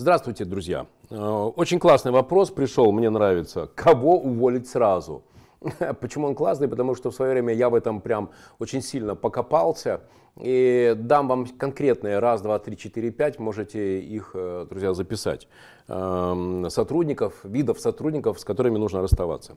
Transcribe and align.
Здравствуйте, 0.00 0.46
друзья. 0.46 0.86
Э, 1.10 1.16
очень 1.56 1.78
классный 1.78 2.10
вопрос 2.10 2.50
пришел, 2.50 2.90
мне 2.90 3.10
нравится. 3.10 3.68
Кого 3.74 4.18
уволить 4.18 4.66
сразу? 4.66 5.22
Почему 6.00 6.28
он 6.28 6.34
классный? 6.34 6.68
Потому 6.68 6.94
что 6.94 7.10
в 7.10 7.14
свое 7.14 7.32
время 7.32 7.52
я 7.52 7.68
в 7.68 7.74
этом 7.74 8.00
прям 8.00 8.30
очень 8.58 8.80
сильно 8.80 9.14
покопался. 9.14 10.00
И 10.40 10.94
дам 10.96 11.28
вам 11.28 11.46
конкретные 11.46 12.18
раз, 12.18 12.40
два, 12.40 12.58
три, 12.58 12.78
четыре, 12.78 13.10
пять. 13.10 13.38
Можете 13.38 14.00
их, 14.00 14.30
э, 14.32 14.66
друзья, 14.70 14.94
записать. 14.94 15.48
Эм, 15.86 16.70
сотрудников, 16.70 17.34
видов 17.44 17.78
сотрудников, 17.78 18.40
с 18.40 18.44
которыми 18.44 18.78
нужно 18.78 19.02
расставаться. 19.02 19.56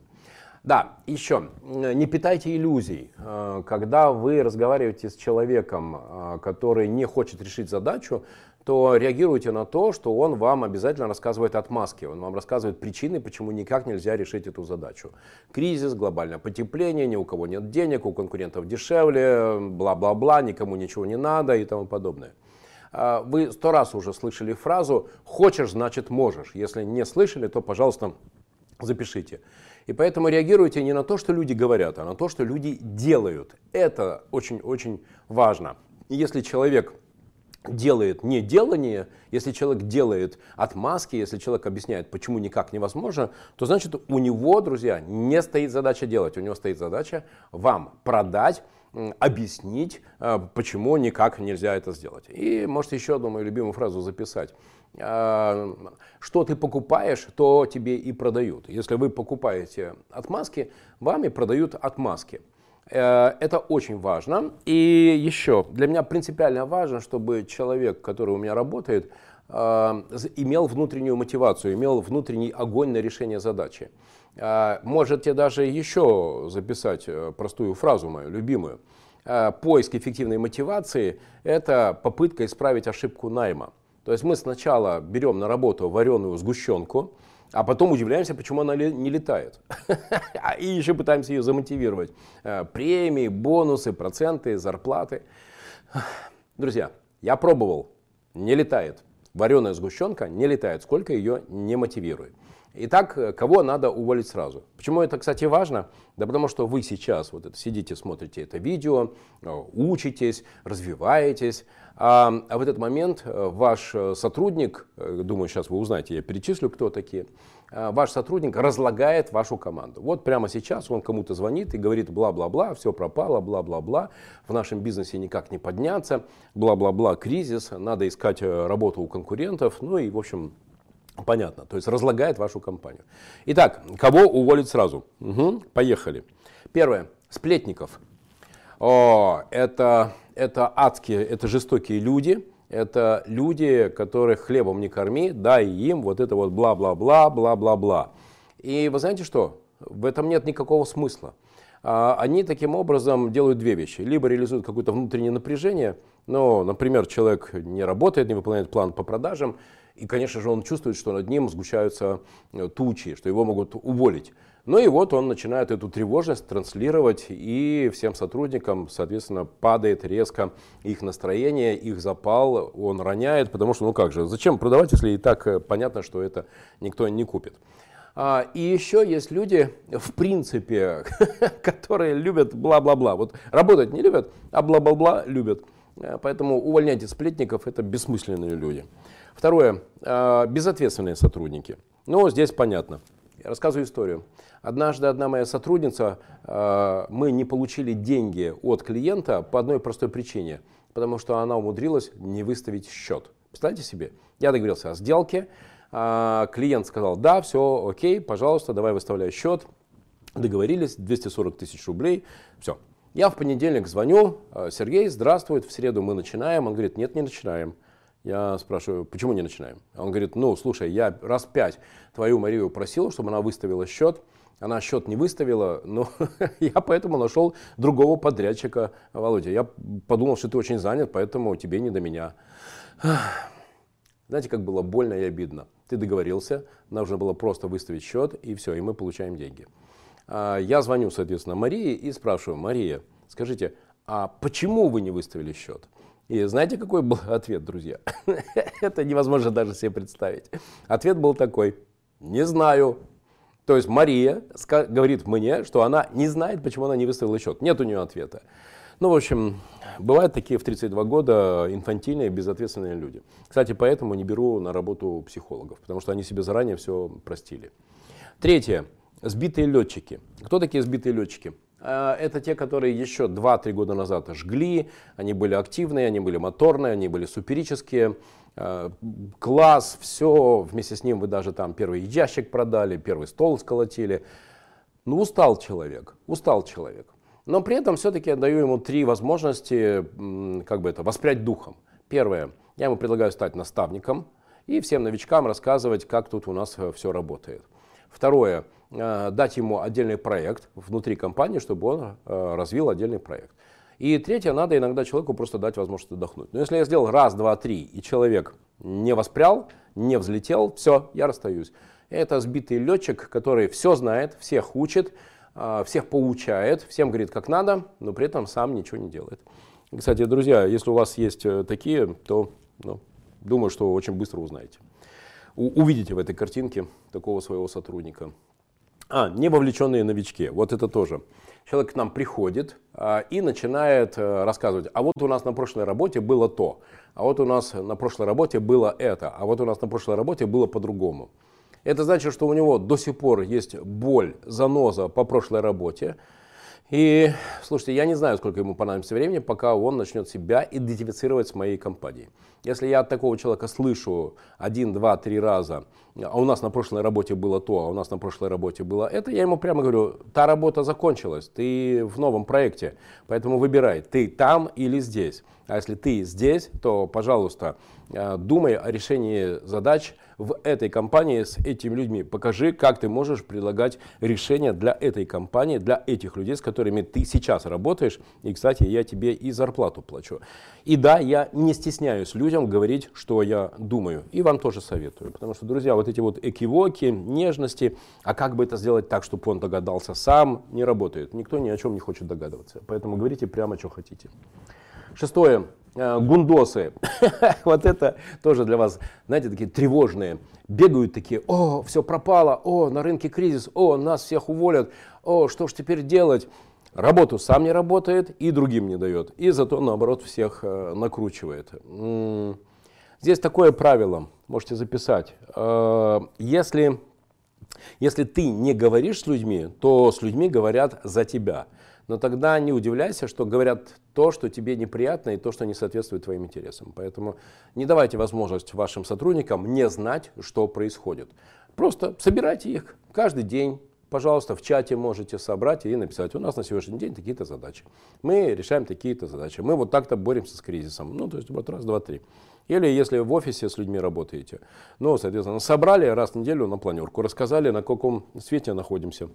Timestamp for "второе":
189.36-189.82, 298.10-298.66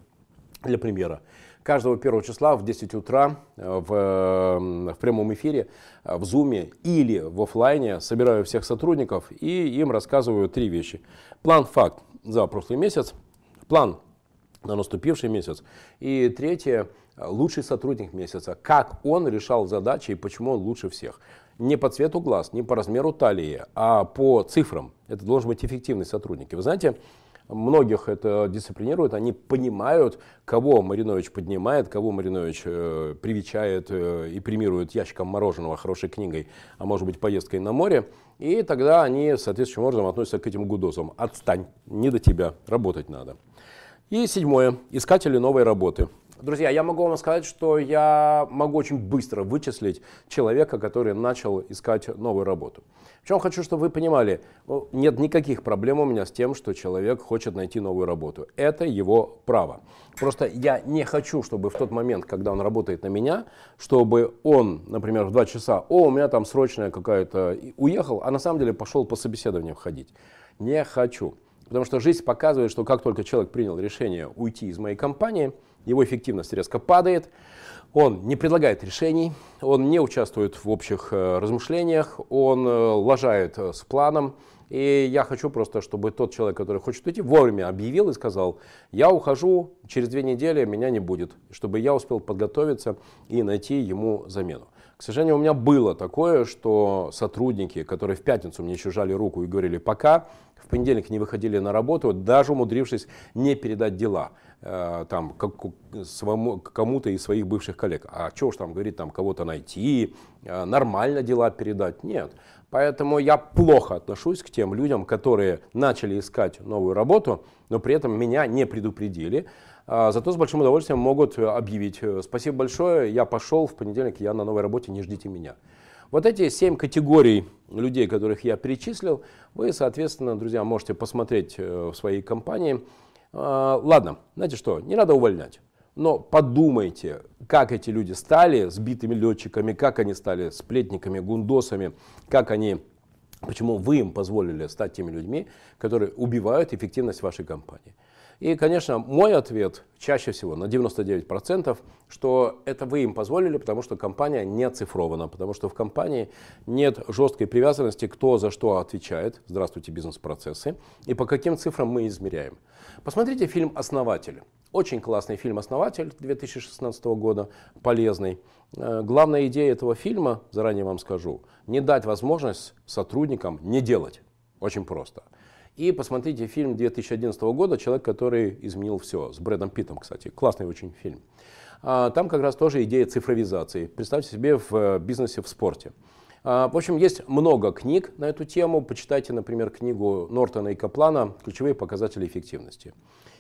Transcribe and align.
для 0.63 0.79
примера 0.79 1.21
каждого 1.69 1.99
первого 1.99 2.23
числа 2.23 2.57
в 2.57 2.65
10 2.65 2.95
утра 2.95 3.41
э, 3.59 3.83
в, 3.87 3.93
э, 3.93 4.93
в 4.95 4.99
прямом 4.99 5.35
эфире, 5.35 5.69
э, 6.03 6.17
в 6.17 6.25
зуме 6.25 6.71
или 6.83 7.19
в 7.19 7.43
офлайне 7.43 8.01
собираю 8.01 8.43
всех 8.45 8.65
сотрудников 8.65 9.31
и 9.31 9.69
им 9.79 9.91
рассказываю 9.91 10.49
три 10.49 10.71
вещи. 10.71 11.03
План 11.43 11.67
факт 11.67 12.03
за 12.25 12.47
прошлый 12.47 12.79
месяц, 12.79 13.13
план 13.69 13.99
на 14.65 14.77
наступивший 14.77 15.29
месяц 15.29 15.63
и 16.01 16.31
третье, 16.31 16.89
лучший 17.19 17.63
сотрудник 17.63 18.15
месяца, 18.15 18.57
как 18.61 19.05
он 19.05 19.29
решал 19.29 19.67
задачи 19.67 20.13
и 20.13 20.15
почему 20.15 20.53
он 20.53 20.61
лучше 20.61 20.89
всех. 20.89 21.21
Не 21.59 21.77
по 21.77 21.91
цвету 21.91 22.21
глаз, 22.21 22.55
не 22.55 22.63
по 22.63 22.77
размеру 22.77 23.13
талии, 23.13 23.63
а 23.75 24.05
по 24.05 24.43
цифрам. 24.43 24.93
Это 25.07 25.23
должен 25.27 25.49
быть 25.49 25.63
эффективный 25.67 26.07
сотрудник. 26.07 26.51
И 26.51 26.57
вы 26.57 26.63
знаете, 26.63 26.97
многих 27.49 28.09
это 28.09 28.47
дисциплинирует, 28.49 29.15
они 29.15 29.33
понимают, 29.33 30.19
кого 30.45 30.83
Маринович 30.83 31.31
поднимает, 31.31 31.89
кого 31.89 32.13
Маринович 32.13 32.63
э, 32.65 33.15
привечает 33.21 33.87
э, 33.91 34.31
и 34.31 34.41
премирует 34.41 34.95
ящиком 34.95 35.29
мороженого, 35.29 35.77
хорошей 35.77 36.09
книгой, 36.09 36.49
а 36.79 36.85
может 36.85 37.07
быть 37.07 37.19
поездкой 37.19 37.61
на 37.61 37.73
море, 37.73 38.09
и 38.39 38.63
тогда 38.63 39.03
они 39.03 39.37
соответствующим 39.37 39.85
образом 39.85 40.07
относятся 40.07 40.39
к 40.39 40.47
этим 40.47 40.67
гудозам. 40.67 41.13
Отстань, 41.17 41.67
не 41.87 42.11
до 42.11 42.19
тебя, 42.19 42.55
работать 42.67 43.09
надо. 43.09 43.37
И 44.11 44.27
седьмое, 44.27 44.77
искатели 44.91 45.39
новой 45.39 45.65
работы. 45.65 46.09
Друзья, 46.41 46.71
я 46.71 46.85
могу 46.85 47.03
вам 47.03 47.17
сказать, 47.17 47.45
что 47.45 47.79
я 47.79 48.47
могу 48.49 48.79
очень 48.79 48.97
быстро 48.97 49.43
вычислить 49.43 50.01
человека, 50.29 50.79
который 50.79 51.13
начал 51.13 51.61
искать 51.69 52.07
новую 52.17 52.45
работу. 52.45 52.85
В 53.25 53.27
чем 53.27 53.41
хочу, 53.41 53.65
чтобы 53.65 53.81
вы 53.81 53.91
понимали, 53.91 54.41
нет 54.93 55.19
никаких 55.19 55.65
проблем 55.65 55.99
у 55.99 56.05
меня 56.05 56.25
с 56.25 56.31
тем, 56.31 56.55
что 56.55 56.75
человек 56.75 57.23
хочет 57.23 57.57
найти 57.57 57.81
новую 57.81 58.07
работу. 58.07 58.47
Это 58.55 58.85
его 58.85 59.41
право. 59.47 59.81
Просто 60.17 60.47
я 60.47 60.81
не 60.81 61.03
хочу, 61.03 61.43
чтобы 61.43 61.71
в 61.71 61.75
тот 61.75 61.91
момент, 61.91 62.25
когда 62.25 62.53
он 62.53 62.61
работает 62.61 63.03
на 63.03 63.09
меня, 63.09 63.47
чтобы 63.77 64.35
он, 64.45 64.83
например, 64.87 65.25
в 65.25 65.33
2 65.33 65.45
часа, 65.47 65.81
о, 65.89 66.07
у 66.07 66.11
меня 66.11 66.29
там 66.29 66.45
срочная 66.45 66.93
какая-то, 66.93 67.59
уехал, 67.77 68.23
а 68.23 68.31
на 68.31 68.39
самом 68.39 68.61
деле 68.61 68.73
пошел 68.73 69.05
по 69.05 69.17
собеседованию 69.17 69.75
ходить. 69.75 70.15
Не 70.61 70.85
хочу. 70.85 71.35
Потому 71.65 71.85
что 71.85 71.99
жизнь 71.99 72.23
показывает, 72.23 72.71
что 72.71 72.85
как 72.85 73.03
только 73.03 73.25
человек 73.25 73.51
принял 73.51 73.77
решение 73.77 74.29
уйти 74.29 74.69
из 74.69 74.79
моей 74.79 74.95
компании– 74.95 75.53
его 75.85 76.05
эффективность 76.05 76.53
резко 76.53 76.79
падает, 76.79 77.31
он 77.95 78.27
не 78.27 78.37
предлагает 78.37 78.85
решений, 78.85 79.33
он 79.63 79.89
не 79.89 79.99
участвует 79.99 80.63
в 80.63 80.69
общих 80.69 81.09
э, 81.11 81.39
размышлениях, 81.39 82.21
он 82.29 82.67
э, 82.67 82.71
лажает 82.71 83.59
э, 83.59 83.73
с 83.73 83.83
планом. 83.83 84.37
И 84.69 85.09
я 85.11 85.25
хочу 85.25 85.49
просто, 85.49 85.81
чтобы 85.81 86.11
тот 86.11 86.35
человек, 86.35 86.59
который 86.59 86.83
хочет 86.83 87.07
уйти, 87.07 87.23
вовремя 87.23 87.69
объявил 87.69 88.11
и 88.11 88.13
сказал, 88.13 88.59
я 88.93 89.11
ухожу, 89.11 89.73
через 89.87 90.09
две 90.09 90.23
недели 90.23 90.67
меня 90.67 90.91
не 90.91 90.99
будет, 90.99 91.33
чтобы 91.51 91.81
я 91.81 91.95
успел 91.95 92.21
подготовиться 92.21 92.97
и 93.29 93.43
найти 93.43 93.81
ему 93.81 94.25
замену. 94.29 94.69
К 94.99 95.03
сожалению, 95.03 95.37
у 95.37 95.39
меня 95.39 95.55
было 95.55 95.95
такое, 95.95 96.45
что 96.45 97.11
сотрудники, 97.13 97.83
которые 97.85 98.17
в 98.17 98.23
пятницу 98.23 98.63
мне 98.63 98.75
еще 98.75 98.91
жали 98.91 99.15
руку 99.15 99.43
и 99.43 99.47
говорили 99.47 99.79
«пока», 99.79 100.27
в 100.57 100.69
понедельник 100.69 101.09
не 101.09 101.19
выходили 101.19 101.59
на 101.59 101.73
работу, 101.73 102.13
даже 102.13 102.53
умудрившись 102.53 103.07
не 103.35 103.55
передать 103.55 103.97
дела 103.97 104.33
там, 104.61 105.35
как, 105.39 105.53
самому, 106.05 106.59
кому-то 106.59 107.11
из 107.11 107.23
своих 107.23 107.47
бывших 107.47 107.77
коллег. 107.77 108.07
А 108.11 108.31
что 108.35 108.49
уж 108.49 108.57
там 108.57 108.73
говорить, 108.73 108.97
там 108.97 109.11
кого-то 109.11 109.45
найти, 109.45 110.15
э, 110.43 110.65
нормально 110.65 111.23
дела 111.23 111.51
передать? 111.51 112.03
Нет. 112.03 112.33
Поэтому 112.71 113.19
я 113.19 113.37
плохо 113.37 113.95
отношусь 113.95 114.43
к 114.43 114.51
тем 114.51 114.75
людям, 114.75 115.05
которые 115.05 115.61
начали 115.73 116.19
искать 116.19 116.61
новую 116.61 116.95
работу, 116.95 117.45
но 117.69 117.79
при 117.79 117.95
этом 117.95 118.19
меня 118.19 118.47
не 118.47 118.67
предупредили, 118.67 119.47
А, 119.91 120.13
зато 120.13 120.33
с 120.33 120.37
большим 120.37 120.61
удовольствием 120.61 120.99
могут 120.99 121.39
объявить, 121.39 122.03
спасибо 122.23 122.59
большое, 122.59 123.11
я 123.11 123.25
пошел, 123.25 123.67
в 123.67 123.75
понедельник 123.75 124.21
я 124.21 124.35
на 124.35 124.45
новой 124.45 124.61
работе, 124.61 124.93
не 124.93 125.03
ждите 125.03 125.31
меня. 125.31 125.57
Вот 126.11 126.27
эти 126.27 126.51
семь 126.51 126.77
категорий 126.77 127.49
людей, 127.71 128.07
которых 128.07 128.45
я 128.45 128.59
перечислил, 128.59 129.23
вы, 129.55 129.73
соответственно, 129.73 130.39
друзья, 130.39 130.63
можете 130.63 130.93
посмотреть 130.93 131.57
в 131.57 131.95
своей 131.95 132.21
компании. 132.21 132.81
А, 133.33 133.77
ладно, 133.77 134.19
знаете 134.37 134.57
что, 134.57 134.81
не 134.81 134.97
надо 134.97 135.15
увольнять. 135.15 135.61
Но 135.95 136.19
подумайте, 136.19 137.23
как 137.49 137.73
эти 137.73 137.91
люди 137.91 138.13
стали 138.13 138.69
сбитыми 138.69 139.15
летчиками, 139.15 139.73
как 139.73 139.99
они 139.99 140.15
стали 140.15 140.51
сплетниками, 140.51 141.19
гундосами, 141.19 141.93
как 142.29 142.53
они, 142.53 142.79
почему 143.41 143.77
вы 143.79 143.99
им 143.99 144.13
позволили 144.13 144.69
стать 144.69 144.93
теми 144.93 145.11
людьми, 145.11 145.49
которые 145.77 146.13
убивают 146.13 146.73
эффективность 146.73 147.23
вашей 147.23 147.45
компании. 147.45 147.95
И, 148.41 148.55
конечно, 148.55 148.99
мой 148.99 149.35
ответ 149.35 149.85
чаще 149.99 150.31
всего 150.31 150.55
на 150.55 150.65
99%, 150.65 151.77
что 152.09 152.63
это 152.67 152.87
вы 152.87 153.03
им 153.03 153.13
позволили, 153.13 153.57
потому 153.57 153.83
что 153.83 153.97
компания 153.97 154.45
не 154.45 154.63
оцифрована, 154.63 155.27
потому 155.27 155.55
что 155.55 155.69
в 155.69 155.75
компании 155.75 156.31
нет 156.67 157.01
жесткой 157.09 157.49
привязанности, 157.49 158.07
кто 158.07 158.39
за 158.39 158.53
что 158.53 158.77
отвечает, 158.77 159.41
здравствуйте, 159.49 159.91
бизнес-процессы, 159.91 160.77
и 161.07 161.15
по 161.15 161.27
каким 161.27 161.59
цифрам 161.59 161.89
мы 161.89 162.07
измеряем. 162.07 162.59
Посмотрите 163.03 163.47
фильм 163.47 163.73
«Основатель». 163.75 164.43
Очень 164.71 165.01
классный 165.01 165.37
фильм 165.37 165.59
«Основатель» 165.59 166.13
2016 166.19 167.05
года, 167.07 167.49
полезный. 167.83 168.39
Э, 168.77 169.03
главная 169.03 169.47
идея 169.49 169.73
этого 169.73 169.97
фильма, 169.97 170.43
заранее 170.53 170.85
вам 170.85 170.99
скажу, 170.99 171.43
не 171.67 171.81
дать 171.81 172.05
возможность 172.05 172.75
сотрудникам 172.87 173.59
не 173.63 173.81
делать. 173.81 174.21
Очень 174.61 174.85
просто. 174.85 175.23
И 175.79 175.93
посмотрите 175.93 176.49
фильм 176.49 176.77
2011 176.77 177.41
года 177.41 177.79
«Человек, 177.79 178.05
который 178.05 178.59
изменил 178.63 178.99
все» 178.99 179.33
с 179.33 179.39
Брэдом 179.39 179.71
Питтом, 179.71 179.99
кстати. 179.99 180.29
Классный 180.29 180.67
очень 180.67 180.91
фильм. 180.91 181.21
А, 181.83 182.11
там 182.11 182.29
как 182.29 182.41
раз 182.43 182.57
тоже 182.57 182.83
идея 182.83 183.07
цифровизации. 183.07 183.87
Представьте 183.87 184.29
себе 184.29 184.59
в 184.59 184.75
э, 184.75 184.99
бизнесе, 184.99 185.41
в 185.41 185.47
спорте. 185.47 185.93
А, 186.43 186.67
в 186.67 186.77
общем, 186.77 186.97
есть 186.97 187.29
много 187.29 187.71
книг 187.71 188.11
на 188.19 188.25
эту 188.25 188.45
тему. 188.45 188.83
Почитайте, 188.83 189.33
например, 189.33 189.71
книгу 189.71 190.27
Нортона 190.29 190.71
и 190.71 190.75
Каплана 190.75 191.35
«Ключевые 191.45 191.77
показатели 191.77 192.27
эффективности». 192.27 192.93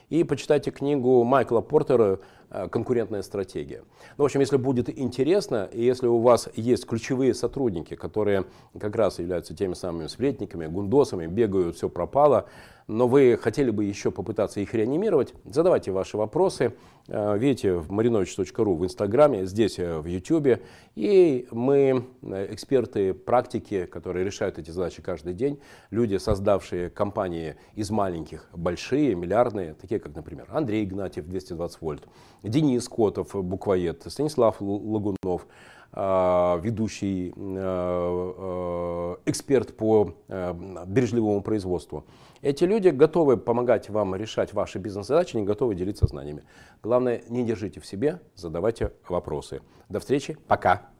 И 0.08 0.24
почитайте 0.24 0.70
книгу 0.70 1.22
Майкла 1.22 1.60
Портера 1.60 2.18
э, 2.50 2.68
«Конкурентная 2.68 3.20
стратегия». 3.20 3.82
Ну, 4.16 4.22
в 4.22 4.24
общем, 4.24 4.40
если 4.40 4.56
будет 4.56 4.88
интересно, 4.98 5.68
и 5.70 5.84
если 5.84 6.06
у 6.06 6.18
вас 6.20 6.48
есть 6.54 6.86
ключевые 6.86 7.34
сотрудники, 7.34 7.94
которые 7.94 8.46
как 8.80 8.96
раз 8.96 9.18
являются 9.18 9.54
теми 9.54 9.74
самыми 9.74 10.06
сплетниками, 10.06 10.66
гундосами, 10.66 11.26
бегают, 11.26 11.76
все 11.76 11.90
пропало, 11.90 12.48
но 12.86 13.06
вы 13.06 13.38
хотели 13.40 13.70
бы 13.70 13.84
еще 13.84 14.10
попытаться 14.10 14.60
их 14.60 14.72
реанимировать, 14.72 15.34
задавайте 15.44 15.92
ваши 15.92 16.16
вопросы. 16.16 16.72
Э, 17.06 17.36
видите 17.36 17.74
в 17.74 17.92
marinovich.ru 17.92 18.74
в 18.76 18.84
Инстаграме, 18.84 19.44
здесь 19.44 19.78
э, 19.78 19.98
в 19.98 20.06
Ютубе. 20.06 20.62
И 20.94 21.46
мы, 21.50 22.06
эксперты 22.22 23.12
практики, 23.12 23.84
которые 23.84 24.24
решают 24.24 24.58
эти 24.58 24.70
задачи 24.70 25.02
каждый 25.02 25.34
день, 25.34 25.60
люди, 25.90 26.16
создавшие 26.16 26.88
компании 26.88 27.56
из 27.74 27.90
маленьких, 27.90 28.48
большие, 28.54 29.14
миллиардные, 29.14 29.74
такие 29.74 29.97
как, 29.98 30.14
например, 30.14 30.46
Андрей 30.50 30.84
Игнатьев, 30.84 31.26
220 31.26 31.80
вольт, 31.80 32.08
Денис 32.42 32.88
Котов, 32.88 33.34
буквоед, 33.34 34.04
Станислав 34.06 34.60
Лагунов, 34.60 35.46
ведущий 35.92 37.30
эксперт 39.24 39.76
по 39.76 40.14
бережливому 40.28 41.42
производству. 41.42 42.04
Эти 42.42 42.64
люди 42.64 42.88
готовы 42.88 43.36
помогать 43.36 43.88
вам 43.90 44.14
решать 44.14 44.52
ваши 44.52 44.78
бизнес-задачи, 44.78 45.36
не 45.36 45.44
готовы 45.44 45.74
делиться 45.74 46.06
знаниями. 46.06 46.42
Главное, 46.82 47.22
не 47.28 47.42
держите 47.42 47.80
в 47.80 47.86
себе, 47.86 48.20
задавайте 48.34 48.92
вопросы. 49.08 49.60
До 49.88 49.98
встречи, 49.98 50.36
пока. 50.46 50.90